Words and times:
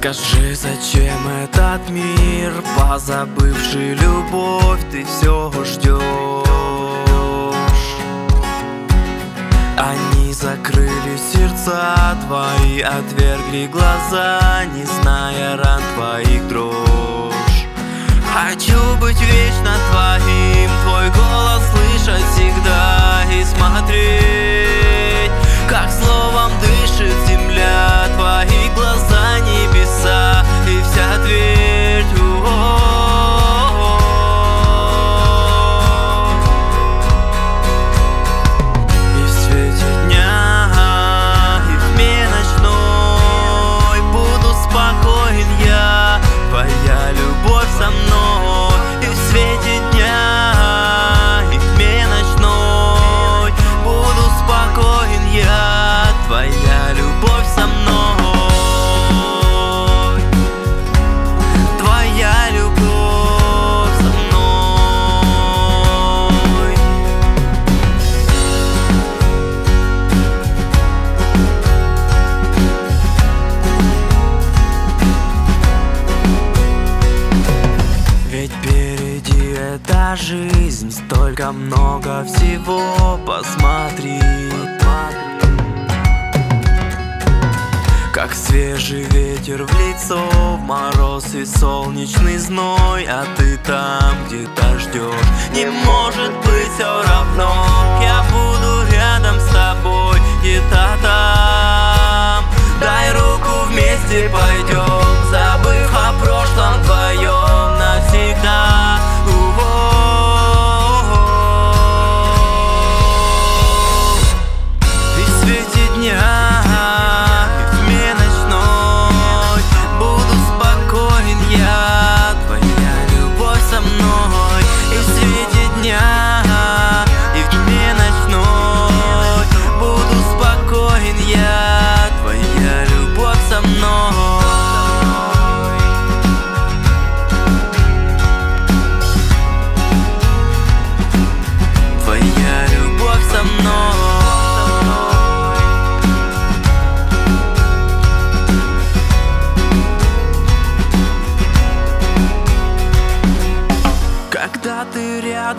Скажи, 0.00 0.56
зачем 0.56 1.28
этот 1.28 1.88
мир, 1.90 2.52
позабывший 2.76 3.94
любовь, 3.94 4.80
ты 4.90 5.04
все 5.04 5.52
ждешь? 5.64 6.49
Сердца 11.70 12.16
твои, 12.26 12.80
отвергли 12.80 13.66
глаза, 13.66 14.64
не 14.74 14.84
зная 14.84 15.56
ран 15.56 15.82
твоих 15.94 16.48
дрожь. 16.48 17.66
Хочу 18.32 18.96
быть 19.00 19.20
вечно 19.20 19.74
твоим, 19.90 20.70
твой 20.84 21.10
голос 21.10 21.62
слышать 21.70 22.24
всегда 22.32 23.22
и 23.32 23.44
смотреть, 23.44 25.30
как 25.68 25.90
словом 25.90 26.50
дышит 26.60 27.14
земля, 27.26 28.06
твои 28.16 28.68
глаза 28.74 29.19
жизнь. 80.16 80.90
Столько 80.90 81.52
много 81.52 82.24
всего 82.24 83.18
Посмотри. 83.26 84.20
Как 88.12 88.34
свежий 88.34 89.04
ветер 89.04 89.64
в 89.64 89.72
лицо 89.80 90.18
В 90.56 90.60
мороз 90.60 91.34
и 91.34 91.44
солнечный 91.46 92.38
зной. 92.38 93.06
А 93.08 93.24
ты 93.36 93.56
там 93.58 94.14
где-то 94.26 94.78
ждешь 94.78 95.54
Не 95.54 95.66
может 95.66 96.32
быть 96.44 96.70
все 96.74 97.02
равно. 97.02 98.00
Я 98.02 98.22
буду 98.30 98.92
рядом 98.92 99.40
с 99.40 99.46
тобой 99.52 100.18
Где-то 100.40 100.98
там. 101.02 102.44
Дай 102.80 103.12
руку 103.12 103.66
вместе 103.68 104.28
пойдем 104.30 104.49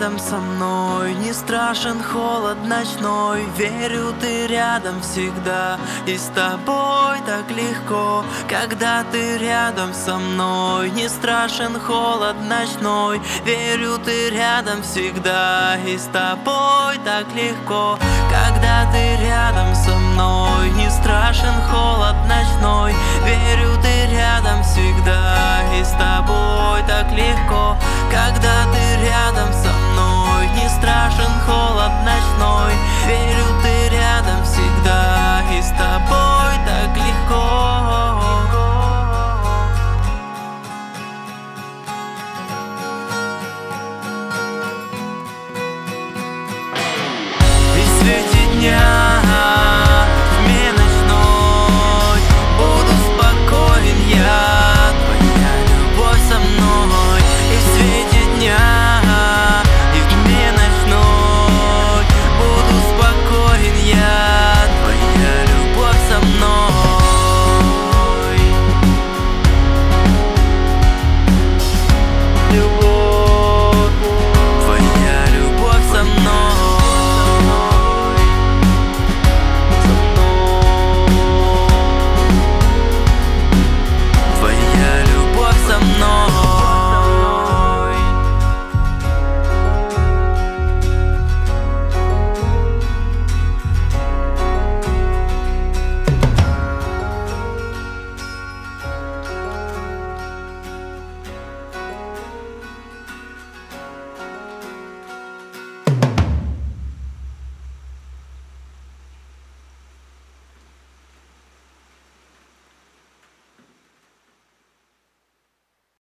рядом 0.02 0.18
со 0.18 0.38
мной, 0.38 1.14
не 1.14 1.32
страшен 1.32 2.02
холод 2.02 2.58
ночной 2.66 3.44
Верю, 3.56 4.12
ты 4.20 4.48
рядом 4.48 5.00
всегда, 5.00 5.78
и 6.06 6.18
с 6.18 6.24
тобой 6.34 7.18
так 7.24 7.48
легко 7.50 8.24
Когда 8.48 9.04
ты 9.12 9.38
рядом 9.38 9.94
со 9.94 10.18
мной, 10.18 10.90
не 10.90 11.08
страшен 11.08 11.78
холод 11.78 12.34
ночной 12.48 13.20
Верю, 13.44 13.96
ты 14.04 14.30
рядом 14.30 14.82
всегда, 14.82 15.76
и 15.86 15.96
с 15.96 16.06
тобой 16.06 16.98
так 17.04 17.26
легко 17.36 17.96
Когда 18.28 18.90
ты 18.90 19.24
рядом 19.24 19.72
со 19.76 19.96
мной, 19.96 20.70
не 20.70 20.90
страшен 20.90 21.54
холод 21.70 21.81